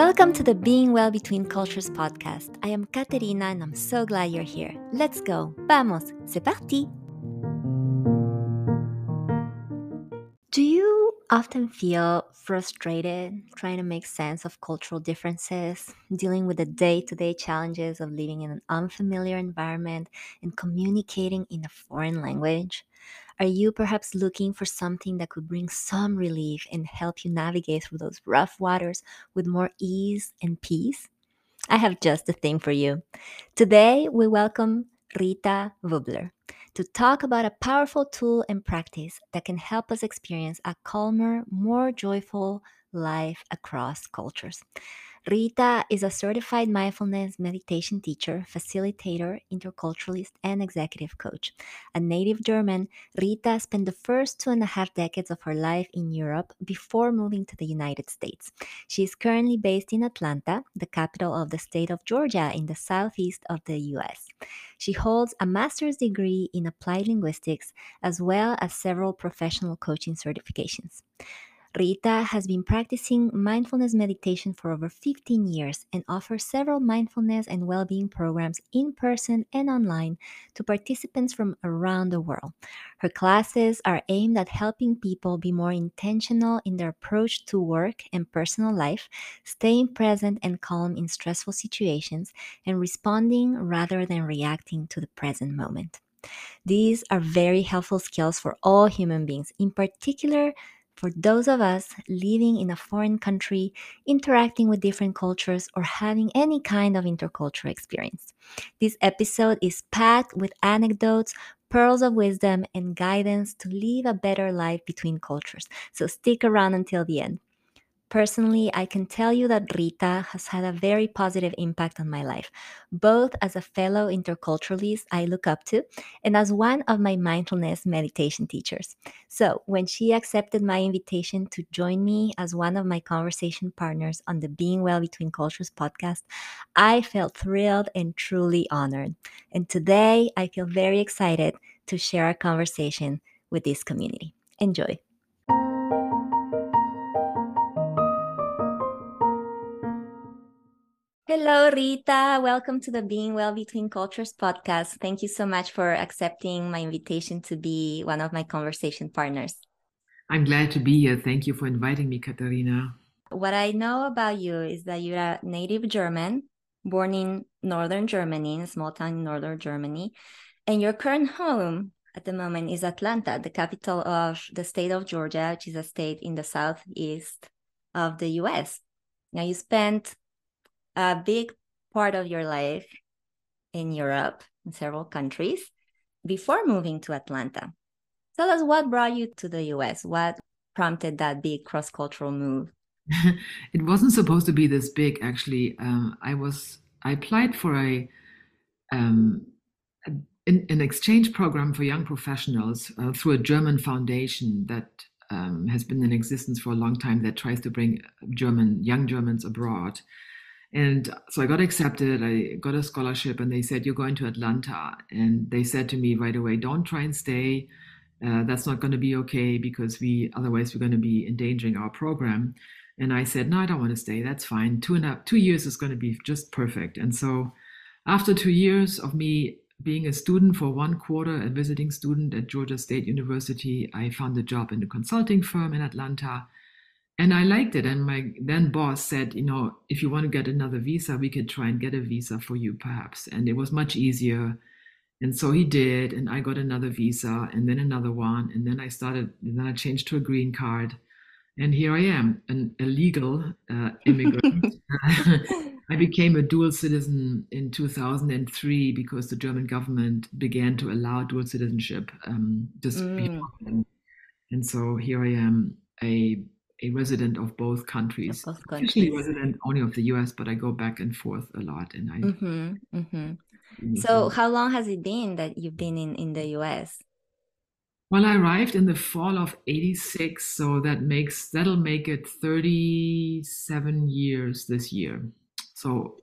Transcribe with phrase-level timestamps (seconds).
[0.00, 2.56] Welcome to the Being Well Between Cultures podcast.
[2.62, 4.74] I am Katerina and I'm so glad you're here.
[4.94, 5.54] Let's go.
[5.68, 6.88] Vamos, c'est parti.
[10.52, 16.64] Do you often feel frustrated trying to make sense of cultural differences, dealing with the
[16.64, 20.08] day to day challenges of living in an unfamiliar environment
[20.42, 22.86] and communicating in a foreign language?
[23.40, 27.84] Are you perhaps looking for something that could bring some relief and help you navigate
[27.84, 29.02] through those rough waters
[29.34, 31.08] with more ease and peace?
[31.68, 33.02] I have just the thing for you.
[33.56, 34.86] Today, we welcome
[35.18, 36.32] Rita Wuebbeler
[36.74, 41.42] to talk about a powerful tool and practice that can help us experience a calmer,
[41.50, 44.62] more joyful life across cultures.
[45.28, 51.52] Rita is a certified mindfulness meditation teacher, facilitator, interculturalist, and executive coach.
[51.94, 52.88] A native German,
[53.20, 57.12] Rita spent the first two and a half decades of her life in Europe before
[57.12, 58.50] moving to the United States.
[58.88, 62.74] She is currently based in Atlanta, the capital of the state of Georgia in the
[62.74, 64.26] southeast of the US.
[64.78, 71.02] She holds a master's degree in applied linguistics as well as several professional coaching certifications.
[71.78, 77.66] Rita has been practicing mindfulness meditation for over 15 years and offers several mindfulness and
[77.66, 80.18] well being programs in person and online
[80.54, 82.52] to participants from around the world.
[82.98, 88.02] Her classes are aimed at helping people be more intentional in their approach to work
[88.12, 89.08] and personal life,
[89.44, 92.32] staying present and calm in stressful situations,
[92.66, 96.00] and responding rather than reacting to the present moment.
[96.64, 100.52] These are very helpful skills for all human beings, in particular
[101.00, 103.72] for those of us living in a foreign country,
[104.06, 108.34] interacting with different cultures, or having any kind of intercultural experience.
[108.80, 111.34] This episode is packed with anecdotes,
[111.70, 115.68] pearls of wisdom, and guidance to live a better life between cultures.
[115.92, 117.40] So stick around until the end.
[118.10, 122.24] Personally, I can tell you that Rita has had a very positive impact on my
[122.24, 122.50] life,
[122.90, 125.84] both as a fellow interculturalist I look up to
[126.24, 128.96] and as one of my mindfulness meditation teachers.
[129.28, 134.20] So, when she accepted my invitation to join me as one of my conversation partners
[134.26, 136.22] on the Being Well Between Cultures podcast,
[136.74, 139.14] I felt thrilled and truly honored.
[139.52, 141.54] And today, I feel very excited
[141.86, 144.34] to share our conversation with this community.
[144.58, 144.98] Enjoy.
[151.30, 152.40] Hello, Rita.
[152.42, 154.98] Welcome to the Being Well Between Cultures podcast.
[154.98, 159.54] Thank you so much for accepting my invitation to be one of my conversation partners.
[160.28, 161.16] I'm glad to be here.
[161.16, 162.96] Thank you for inviting me, Katerina.
[163.28, 166.50] What I know about you is that you're a native German,
[166.84, 170.10] born in northern Germany, in a small town in northern Germany,
[170.66, 175.06] and your current home at the moment is Atlanta, the capital of the state of
[175.06, 177.46] Georgia, which is a state in the southeast
[177.94, 178.80] of the US.
[179.32, 180.16] Now, you spent
[180.96, 181.52] a big
[181.92, 182.86] part of your life
[183.72, 185.60] in Europe, in several countries,
[186.26, 187.72] before moving to Atlanta.
[188.36, 190.04] Tell us what brought you to the US?
[190.04, 190.38] What
[190.74, 192.72] prompted that big cross cultural move?
[193.72, 195.76] it wasn't supposed to be this big, actually.
[195.78, 198.08] Um, I was I applied for a,
[198.92, 199.46] um,
[200.46, 204.88] an exchange program for young professionals uh, through a German foundation that
[205.30, 209.06] um, has been in existence for a long time that tries to bring German young
[209.06, 210.00] Germans abroad.
[210.72, 212.22] And so I got accepted.
[212.22, 214.96] I got a scholarship, and they said, You're going to Atlanta.
[215.10, 217.68] And they said to me right away, Don't try and stay.
[218.24, 221.76] Uh, that's not going to be okay because we otherwise we're going to be endangering
[221.76, 222.54] our program.
[222.98, 224.22] And I said, No, I don't want to stay.
[224.22, 224.80] That's fine.
[224.80, 226.98] Two and a, two years is going to be just perfect.
[226.98, 227.52] And so
[228.06, 232.46] after two years of me being a student for one quarter, a visiting student at
[232.46, 236.46] Georgia State University, I found a job in a consulting firm in Atlanta
[237.20, 237.84] and I liked it.
[237.84, 241.28] And my then boss said, you know, if you want to get another visa, we
[241.28, 243.26] could try and get a visa for you, perhaps.
[243.26, 244.58] And it was much easier.
[245.20, 248.80] And so he did, and I got another visa, and then another one, and then
[248.80, 249.34] I started.
[249.42, 250.96] And then I changed to a green card,
[251.58, 254.76] and here I am, an illegal uh, immigrant.
[255.90, 261.44] I became a dual citizen in 2003 because the German government began to allow dual
[261.44, 263.84] citizenship um, just mm.
[264.52, 266.42] And so here I am, a
[266.82, 268.44] a resident of both countries.
[268.46, 268.96] Of both countries.
[268.96, 271.94] Usually resident only of the US, but I go back and forth a lot.
[271.94, 272.20] And I.
[272.20, 273.96] Mm-hmm, mm-hmm.
[273.96, 276.98] So, how long has it been that you've been in in the US?
[278.10, 284.08] Well, I arrived in the fall of '86, so that makes that'll make it 37
[284.08, 285.22] years this year.
[285.74, 286.16] So,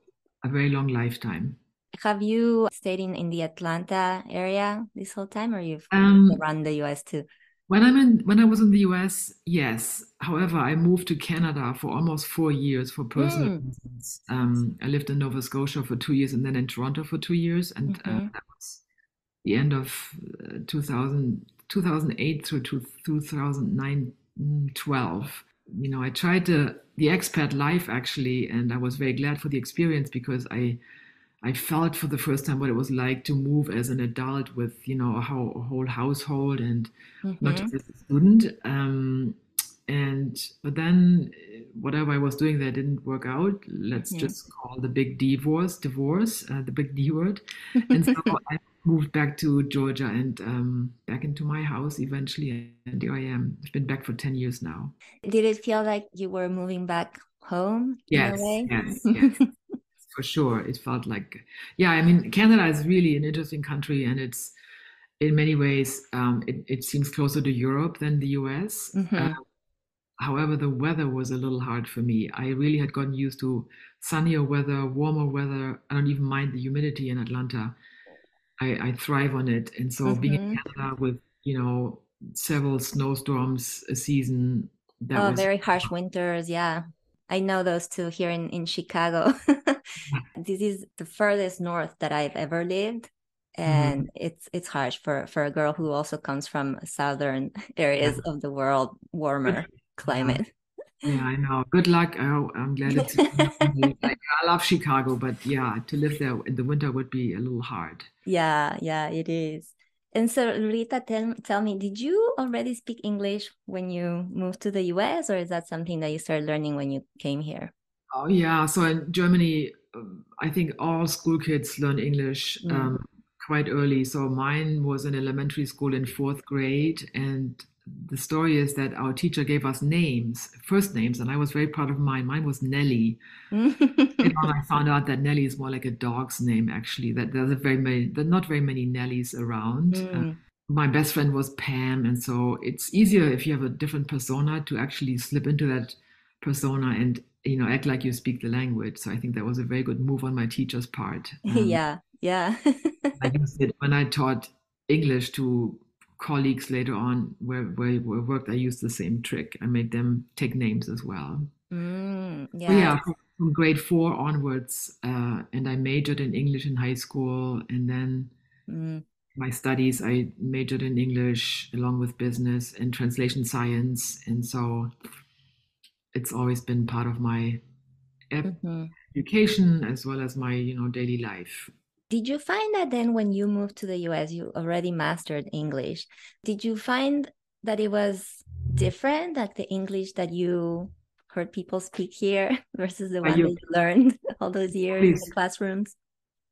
[0.44, 1.56] a very long lifetime.
[2.03, 6.63] Have you stayed in, in the Atlanta area this whole time, or you've um, run
[6.63, 7.24] the US too?
[7.68, 10.04] When I'm in, when I was in the US, yes.
[10.22, 14.22] However, I moved to Canada for almost four years for personal Mm, reasons.
[14.30, 17.34] Um, I lived in Nova Scotia for two years and then in Toronto for two
[17.34, 18.81] years, and uh, mhm, that was
[19.46, 19.94] the end of
[20.46, 25.44] uh, 2000, 2008 through to 2009, mm, 12.
[25.78, 29.50] You know, I tried the the expat life actually, and I was very glad for
[29.50, 30.80] the experience because I
[31.48, 34.54] I felt for the first time what it was like to move as an adult
[34.58, 36.90] with, you know, a whole, a whole household and
[37.40, 38.44] not just as a student.
[38.66, 39.34] Um,
[39.88, 43.64] and but then uh, whatever I was doing there didn't work out.
[43.68, 44.20] Let's mhm.
[44.20, 47.40] just call the big divorce, divorce, uh, the big D word.
[47.74, 48.14] And so
[48.52, 52.74] I moved back to Georgia and um, back into my house eventually.
[52.86, 53.58] And here I am.
[53.66, 54.92] I've been back for 10 years now.
[55.24, 58.68] Did it feel like you were moving back home in a Yes, way?
[58.70, 59.48] yes, yes.
[60.18, 61.46] For sure it felt like
[61.78, 64.52] yeah i mean canada is really an interesting country and it's
[65.22, 69.38] in many ways um, it, it seems closer to europe than the us uh, hmm
[70.19, 72.30] however the weather was a little hard for me.
[72.34, 73.68] I really had gotten used to
[74.02, 75.81] sunnier weather warmer weather.
[75.90, 77.75] I don't even mind the humidity in atlanta.
[78.62, 79.72] I, I thrive on it.
[79.80, 82.02] And so being in hmm canada with you know
[82.34, 84.70] several snowstorms a season
[85.02, 86.50] that Oh, was very harsh winters.
[86.50, 86.84] Yeah.
[87.30, 89.34] I know those too here in, in Chicago.
[90.36, 93.09] This is the furthest north that I've ever lived.
[93.57, 93.63] Mhm.
[93.63, 98.42] And it's it's harsh for, for a girl who also comes from southern areas of
[98.42, 99.65] the world, warmer
[99.98, 100.51] climate.
[101.04, 101.63] Yeah, I know.
[101.71, 102.15] Good luck.
[102.19, 103.15] Oh, I'm glad it's.
[104.04, 107.39] Like, I love Chicago, but yeah, to live there in the winter would be a
[107.39, 108.03] little hard.
[108.25, 109.74] Yeah, yeah, it is.
[110.13, 114.71] And so, Rita, tell, tell me, did you already speak English when you moved to
[114.71, 117.74] the US, or is that something that you started learning when you came here?
[118.13, 118.65] Oh, yeah.
[118.65, 119.74] So in Germany,
[120.40, 122.72] I think all school kids learn English Mm.
[122.76, 123.06] um,
[123.48, 124.04] quite early.
[124.04, 127.56] So mine was in elementary school in fourth grade, and
[128.12, 131.68] the story is that our teacher gave us names, first names, and I was very
[131.68, 132.26] proud of mine.
[132.26, 133.18] Mine was Nellie.
[133.52, 133.76] On,
[134.58, 137.12] I found out that Nellie is more like a dog's name, actually.
[137.14, 139.96] That there's a very many, there are not very many Nellies around.
[139.96, 140.36] Uh, Mm.
[140.70, 144.60] my best friend was Pam, and so it's easier if you have a different persona
[144.68, 145.96] to actually slip into that
[146.42, 148.98] persona and you know act like you speak the language.
[149.00, 151.32] So I think that was a very good move on my teacher's part.
[151.50, 152.58] Um, Yeah, yeah.
[153.22, 154.50] I used it when I taught
[154.88, 155.80] English to
[156.18, 158.50] colleagues later on where where where I worked.
[158.50, 159.56] I used the same trick.
[159.62, 161.48] I made them take names as well.
[161.72, 166.76] Mm, But yeah, from, from grade four onwards, uh, and I majored in English in
[166.76, 168.30] high school, and then
[168.68, 169.00] Mm,
[169.36, 174.20] my studies, I majored in English along with business and translation science.
[174.28, 174.92] And so
[176.18, 177.62] it's always been part of my
[178.31, 178.90] mhm.
[179.16, 181.69] education as well as my, you know, daily life.
[182.10, 186.08] Did you find that then when you moved to the US, you already mastered English?
[186.44, 187.30] Did you find
[187.64, 188.44] that it was
[188.74, 190.92] different, like the English that you
[191.28, 195.04] heard people speak here versus the Are one that you you learned all those years
[195.04, 195.96] in the classrooms?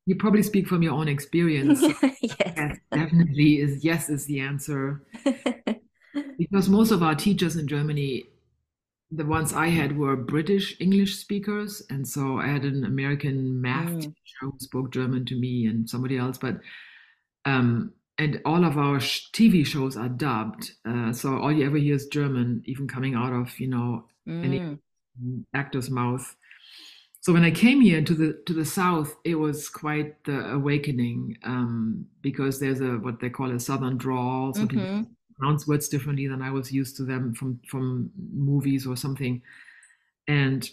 [0.06, 1.82] you probably speak from your own experience.
[1.82, 2.18] Yes.
[2.22, 5.02] yes, definitely is yes is the answer.
[6.38, 8.26] Because most of our teachers in Germany,
[9.16, 13.98] the ones I had were British English speakers, and so I had an American math
[13.98, 16.38] Mm, teacher who spoke German to me and somebody else.
[16.38, 16.60] But
[17.46, 21.78] um, and all of our sh- TV shows are dubbed, uh, so all you ever
[21.78, 24.08] hear is German, even coming out of you know
[24.44, 24.60] any
[25.24, 26.36] mm, actor's mouth.
[27.22, 31.38] So when I came here to the to the south, it was quite the awakening
[31.44, 34.54] um, because there's a what they call a southern drawl.
[34.54, 38.86] Some people mhm, pronounce words differently than I was used to them from from movies
[38.86, 39.42] or something,
[40.28, 40.70] and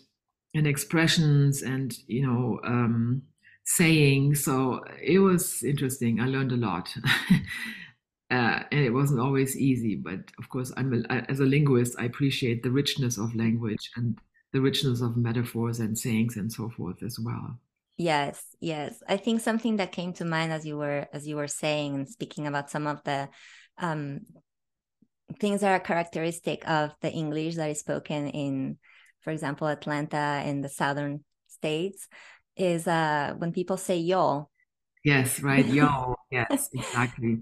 [0.55, 3.23] and expressions and you know um,
[3.65, 4.35] saying.
[4.37, 6.21] So it was interesting.
[6.21, 6.95] I learned a lot.
[8.33, 12.07] Uh, and it wasn't always easy, but of course, I'm a, as a linguist, I
[12.07, 14.19] appreciate the richness of language and
[14.55, 17.59] the richness of metaphors and sayings and so forth as well.
[17.99, 19.03] Yes, yes.
[19.07, 22.09] I think something that came to mind as you were as you were saying and
[22.09, 23.29] speaking about some of the
[23.77, 24.23] um,
[25.35, 28.79] things that are characteristic of the English that is spoken in,
[29.21, 32.09] for example, Atlanta and the southern states
[32.57, 34.51] is uh, when people say y'all.
[35.05, 35.67] Yes, right.
[35.79, 37.39] Yo, yes, exactly.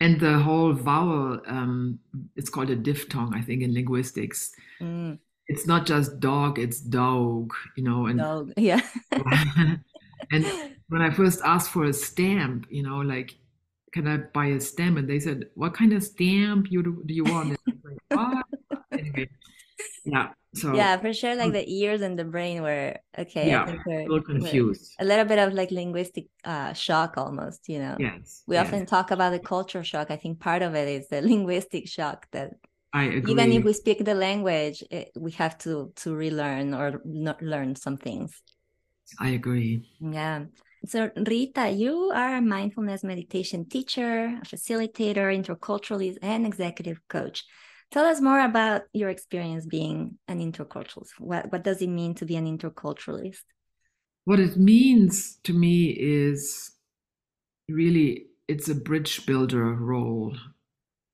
[0.00, 1.98] And the whole vowel, um,
[2.36, 4.52] it's called a diphthong, I think, in linguistics.
[4.80, 5.18] Mm,
[5.48, 8.52] It's not just dog, it's dog, you know, and dog.
[8.56, 8.80] Yeah.
[10.30, 10.46] and
[10.88, 13.34] when I first asked for a stamp, you know, like,
[13.92, 14.98] can I buy a stamp?
[14.98, 17.50] And they said, what kind of stamp you do, do you want?
[17.50, 18.44] And I was like?
[18.98, 19.28] Anyway,
[20.04, 20.28] yeah.
[20.54, 21.36] So yeah, for sure.
[21.36, 23.48] Like the ears and the brain were okay.
[23.48, 24.94] yeah, we're, a little confused.
[24.98, 27.68] a little bit of like linguistic uh, shock almost.
[27.68, 27.96] You know.
[27.98, 28.42] Yes.
[28.46, 28.66] We yes.
[28.66, 30.10] often talk about the culture shock.
[30.10, 32.52] I think part of it is the linguistic shock that
[32.92, 33.32] I agree.
[33.32, 37.76] even if we speak the language, it, we have to to relearn or not learn
[37.76, 38.42] some things.
[39.20, 39.88] I agree.
[40.00, 40.46] Yeah.
[40.86, 47.44] So, Rita, you are a mindfulness meditation teacher, facilitator, interculturalist, and executive coach.
[47.90, 51.18] Tell us more about your experience being an interculturalist.
[51.18, 53.42] What, what does it mean to be an interculturalist?
[54.24, 56.72] What it means to me is
[57.68, 60.36] really it's a bridge builder role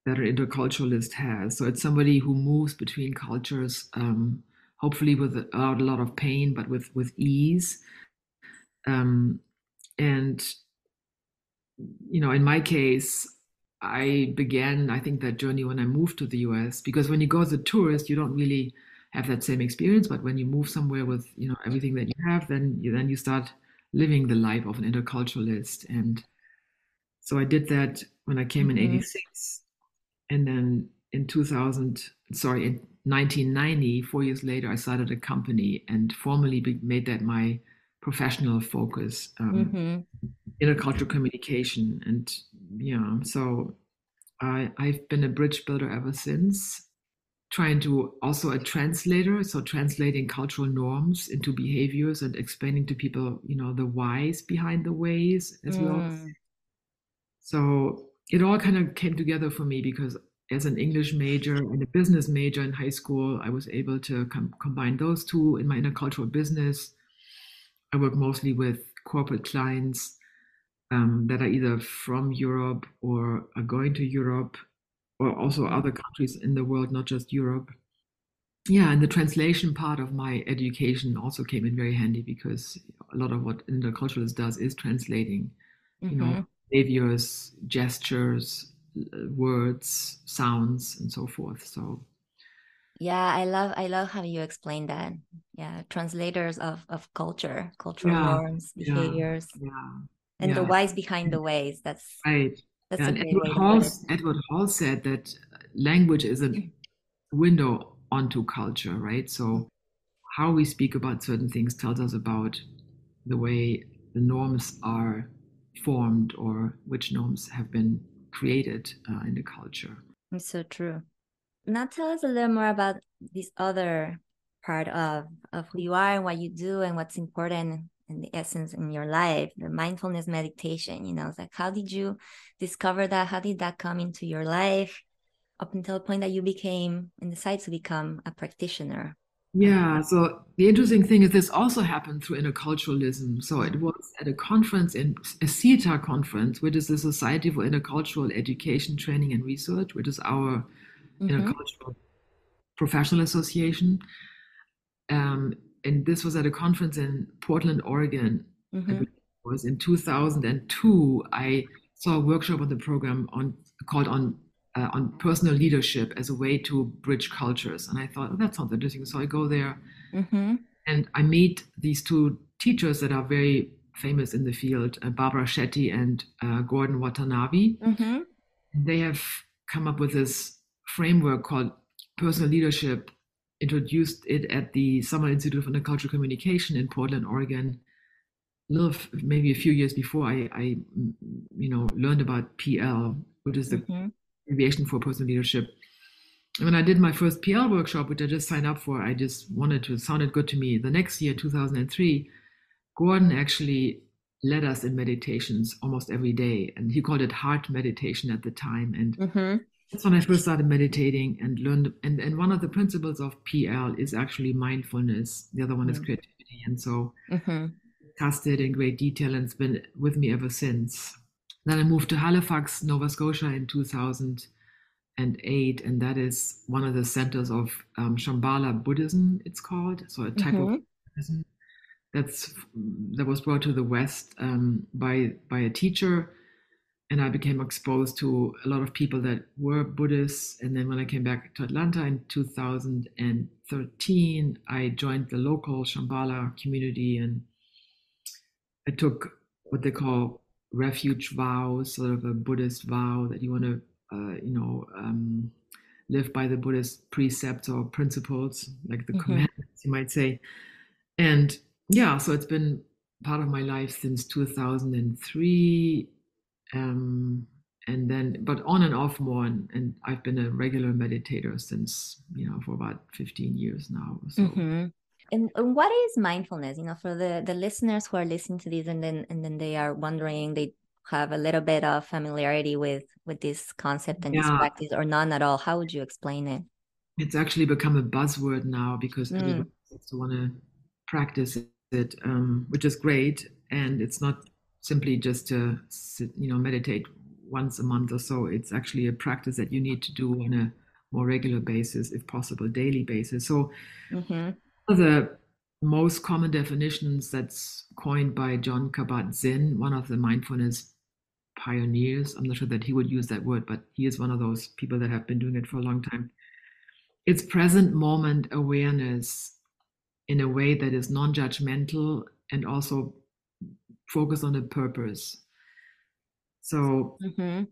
[0.05, 1.59] that an interculturalist has.
[1.59, 4.43] So it's somebody who moves between cultures, um,
[4.77, 7.79] hopefully without a lot of pain, but with with ease.
[8.87, 9.41] Um,
[9.99, 10.45] and
[12.09, 13.29] you know, in my case,
[13.81, 17.27] I began, I think, that journey when I moved to the US because when you
[17.27, 18.75] go as a tourist, you don't really
[19.13, 20.09] have that same experience.
[20.09, 23.09] But when you move somewhere with you know everything that you have, then you then
[23.09, 23.53] you start
[23.93, 25.89] living the life of an interculturalist.
[25.89, 26.25] And
[27.21, 28.79] so I did that when I came in Mhm.
[28.79, 29.63] '86,
[30.31, 36.13] and then in 2000, sorry, in 1990, four years later, I started a company and
[36.15, 37.61] formally made that my
[38.05, 39.31] professional focus.
[39.41, 40.07] Um, Mhm.
[40.63, 42.25] intercultural communication and
[42.79, 43.41] yeah so
[44.41, 46.89] I, i've been a bridge builder ever since
[47.51, 53.41] trying to also a translator so translating cultural norms into behaviors and explaining to people
[53.51, 56.33] you know the whys behind the ways as well Mm.
[57.41, 60.17] so it all kind of came together for me because
[60.51, 64.27] as an english major and a business major in high school i was able to
[64.27, 66.95] com- combine those two in my intercultural business
[67.95, 70.19] i work mostly with corporate clients
[70.91, 74.57] um, that are either from Europe or are going to Europe
[75.21, 77.71] or also other countries in the world, not just Europe.
[78.69, 82.79] Yeah, and the translation part of my education also came in very handy because
[83.13, 85.51] a lot of what interculturalist does is translating,
[86.09, 86.35] you Mhm.
[86.35, 91.67] know, behaviors, gestures, uh, words, sounds, and so forth.
[91.67, 92.05] So
[92.99, 95.13] Yeah, I love I love how you explain that.
[95.57, 99.93] Yeah, translators of of culture, cultural yeah, norms, behaviors, yeah,
[100.41, 101.81] and the yeah, whys behind the ways.
[101.83, 102.59] That's right.
[102.91, 103.83] that's And Edward Hall.
[104.09, 105.33] Edward Hall said that
[105.75, 106.51] language is a
[107.33, 109.31] window onto culture, right?
[109.31, 109.69] So
[110.37, 112.61] how we speak about certain things tells us about
[113.27, 113.85] the way
[114.15, 115.31] the norms are
[115.85, 118.01] formed or which norms have been
[118.33, 119.97] created uh, in the culture.
[120.33, 121.03] It's so true.
[121.67, 124.21] Now tell us a little more about this other
[124.65, 128.35] part of of who you are and what you do and what's important and the
[128.35, 131.05] essence in your life, the mindfulness meditation.
[131.05, 132.19] You know, it's like how did you
[132.61, 133.29] discover that?
[133.29, 135.01] How did that come into your life
[135.61, 139.17] up until the point that you became and decided to become a practitioner?
[139.57, 143.41] Yeah, so the interesting thing is this also happened through interculturalism.
[143.41, 147.63] So it was at a conference in a SIETAR conference, which is the Society for
[147.63, 150.67] Intercultural Education, Training and Research, which is our
[151.21, 151.31] Mhm.
[151.31, 151.95] intercultural
[152.77, 154.01] professional association.
[155.11, 158.45] Um, and this was at a conference in Portland, Oregon.
[158.73, 159.03] I Mhm.
[159.03, 159.09] it
[159.45, 161.23] was in 2002.
[161.33, 163.55] I saw a workshop on the program on
[163.87, 164.37] called on
[164.77, 168.57] uh, on personal leadership as a way to bridge cultures, and I thought, oh, that
[168.57, 169.05] sounds interesting.
[169.05, 169.79] So I go there
[170.13, 170.59] Mhm.
[170.89, 175.47] and I meet these two teachers that are very famous in the field, uh, Barbara
[175.47, 177.75] Schaetti and uh, Gordon Watanabe.
[177.77, 178.27] Mhm.
[178.75, 179.23] They have
[179.73, 180.59] come up with this
[180.97, 181.71] framework called
[182.17, 183.13] personal leadership,
[183.65, 187.67] introduced it at the Summer Institute of Intercultural Communication in Portland, Oregon.
[188.71, 188.95] A little,
[189.35, 190.65] maybe a few years before I, I,
[191.65, 193.05] you know, learned about PL,
[193.45, 194.13] which is the Mhm.
[194.47, 195.65] abbreviation for personal leadership.
[196.59, 199.13] And when I did my first PL workshop, which I just signed up for, I
[199.25, 200.79] just wanted to, it sounded good to me.
[200.79, 202.31] The next year, 2003,
[202.97, 203.85] Gordon actually
[204.43, 206.73] led us in meditations almost every day.
[206.77, 208.95] And he called it heart meditation at the time.
[209.01, 209.65] And Mhm.
[209.95, 211.93] That's when I first started meditating and learned.
[212.03, 215.49] And, and one of the principles of PL is actually mindfulness.
[215.55, 216.05] The other one is Mm.
[216.05, 216.63] creativity.
[216.67, 217.75] And so Mhm.
[218.03, 221.17] discussed it in great detail and it's been with me ever since.
[221.65, 227.05] Then I moved to Halifax, Nova Scotia in 2008, and that is one of the
[227.05, 230.03] centers of um, Shambhala Buddhism, it's called.
[230.09, 230.83] So a type of Mhm.
[231.07, 231.45] Buddhism
[232.13, 232.53] that's
[233.17, 236.31] that was brought to the West um, by by a teacher,
[237.11, 240.61] and I became exposed to a lot of people that were Buddhists.
[240.63, 246.57] And then when I came back to Atlanta in 2013, I joined the local Shambhala
[246.57, 247.43] community and
[248.89, 250.41] I took what they call
[250.73, 253.81] refuge vows, sort of a Buddhist vow that you want to,
[254.13, 255.51] uh, you know, um,
[256.09, 259.15] live by the Buddhist precepts or principles, like the Mhm.
[259.15, 260.41] commandments, you might say.
[261.19, 261.57] And
[261.89, 262.83] yeah, so it's been
[263.25, 266.09] part of my life since 2003.
[266.75, 267.47] Um,
[267.87, 269.45] and then, but on and off more.
[269.45, 274.21] And, and I've been a regular meditator since, you know, for about 15 years now.
[274.29, 274.43] So.
[274.43, 274.93] Mhm.
[275.33, 276.79] And, and what is mindfulness?
[276.79, 279.59] You know, for the the listeners who are listening to this and then and then
[279.59, 280.75] they are wondering, they
[281.11, 285.33] have a little bit of familiarity with with this concept and this practice, or none
[285.33, 285.59] at all.
[285.59, 286.63] How would you explain it?
[287.17, 289.39] it's actually become a buzzword now because Mm.
[289.39, 290.51] everyone seems to want to
[291.07, 291.57] practice
[291.93, 293.49] it, um, which is great.
[293.71, 294.37] And it's not
[294.85, 297.07] simply just to sit, you know meditate
[297.49, 298.47] once a month or so.
[298.47, 300.73] It's actually a practice that you need to do on a
[301.11, 303.47] more regular basis, if possible, daily basis.
[303.49, 303.71] So
[304.11, 304.51] hmm
[304.87, 305.39] one of the
[305.81, 310.93] most common definitions that's coined by Jon Kabat-Zinn, one of the mindfulness
[311.59, 312.35] pioneers.
[312.35, 314.69] I'm not sure that he would use that word, but he is one of those
[314.77, 316.31] people that have been doing it for a long time.
[317.25, 319.57] It's present moment awareness
[320.29, 323.15] in a way that is non judgmental and also
[324.09, 325.37] focused on the purpose.
[326.63, 327.65] So, hmm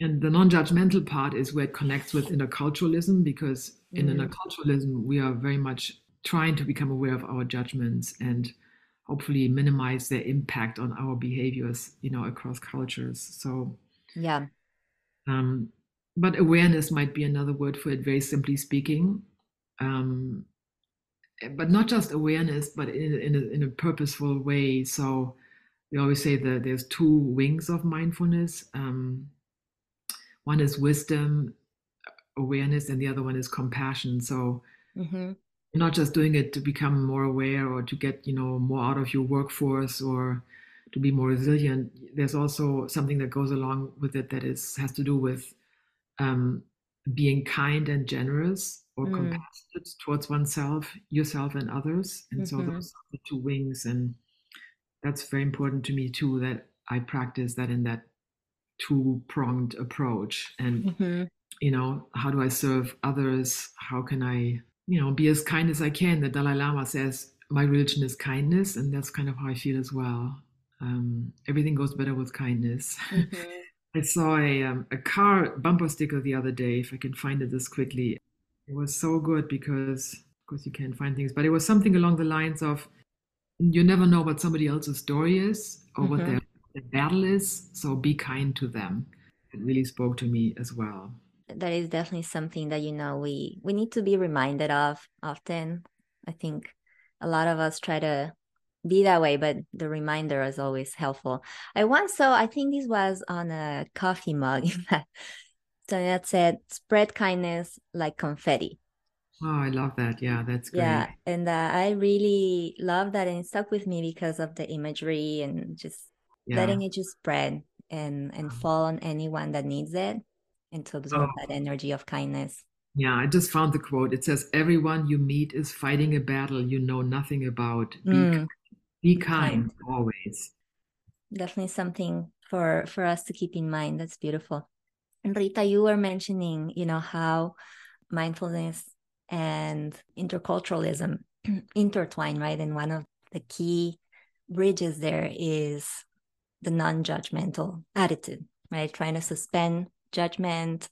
[0.00, 4.16] and the non judgmental part is where it connects with interculturalism because in Mm.
[4.16, 8.52] interculturalism, we are very much trying to become aware of our judgments and
[9.04, 13.20] hopefully minimize their impact on our behaviors, you know, across cultures.
[13.20, 13.78] So,
[14.14, 14.48] Yeah.
[15.26, 15.72] Um,
[16.16, 19.22] but awareness might be another word for it, very simply speaking.
[19.78, 20.44] Um,
[21.56, 24.84] but not just awareness, but in, in, a, in a purposeful way.
[24.84, 25.34] So
[25.92, 28.64] we always say that there's two wings of mindfulness.
[28.74, 29.30] Um,
[30.44, 31.54] one is wisdom,
[32.38, 34.20] awareness, and the other one is compassion.
[34.20, 34.62] So
[34.96, 35.32] hmm
[35.72, 38.84] you're not just doing it to become more aware or to get you know more
[38.84, 40.42] out of your workforce or
[40.92, 44.92] to be more resilient there's also something that goes along with it that is has
[44.92, 45.54] to do with
[46.18, 46.62] um,
[47.14, 49.10] being kind and generous or Mm.
[49.10, 52.26] compassionate towards oneself yourself and others.
[52.32, 52.66] And so Mhm.
[52.72, 54.14] those are the two wings and
[55.02, 58.02] that's very important to me too that i practice that in that
[58.80, 60.54] two pronged approach.
[60.58, 61.24] And hmm
[61.60, 63.70] you know how do i serve others?
[63.78, 66.20] How can i you know be as kind as i can?
[66.20, 69.78] The dalai lama says my religion is kindness and that's kind of how i feel
[69.78, 70.42] as well.
[70.82, 72.98] Um, everything goes better with kindness.
[73.10, 73.24] Hmm
[73.96, 77.42] i saw a, um, a car bumper sticker the other day if i can find
[77.42, 78.18] it this quickly
[78.70, 81.96] it was so good because of course you can't find things but it was something
[81.96, 82.88] along the lines of
[83.58, 86.26] you never know what somebody else's story is or what Mhm.
[86.26, 86.40] their,
[86.74, 89.06] their battle is so be kind to them.
[89.52, 91.12] It really spoke to me as well.
[91.48, 95.84] That is definitely something that you know we we need to be reminded of often.
[96.26, 96.72] I think
[97.20, 98.32] a lot of us try to
[98.86, 101.44] be that way but the reminder is always helpful.
[101.76, 105.08] I once saw i think this was on a coffee mug in fact
[105.49, 105.49] so
[105.98, 108.78] that said spread kindness like confetti
[109.42, 110.20] Oh, I love that.
[110.22, 110.82] Yeah, that's great.
[110.82, 114.68] yeah and uh, i really love that and it stuck with me because of the
[114.68, 116.00] imagery and just
[116.46, 116.56] Yeah.
[116.56, 120.18] letting it just spread and and fall on anyone that needs it
[120.72, 121.32] and to absorb Oh.
[121.40, 124.12] that energy of kindness Yeah, I just found the quote.
[124.12, 127.96] It says, Everyone you meet is fighting a battle you know nothing about.
[128.04, 128.48] Be, Mm.
[129.02, 129.70] be kind.
[129.70, 130.52] kind always.
[131.32, 134.68] definitely something for for us to keep in mind that's beautiful
[135.24, 137.54] rita you were mentioning you know how
[138.10, 138.82] mindfulness
[139.28, 141.18] and interculturalism
[141.74, 142.58] intertwine right?
[142.58, 143.98] And one of the key
[144.48, 145.88] bridges there is
[146.62, 148.92] the non-judgmental attitude right?
[148.92, 150.88] Trying to suspend judgment.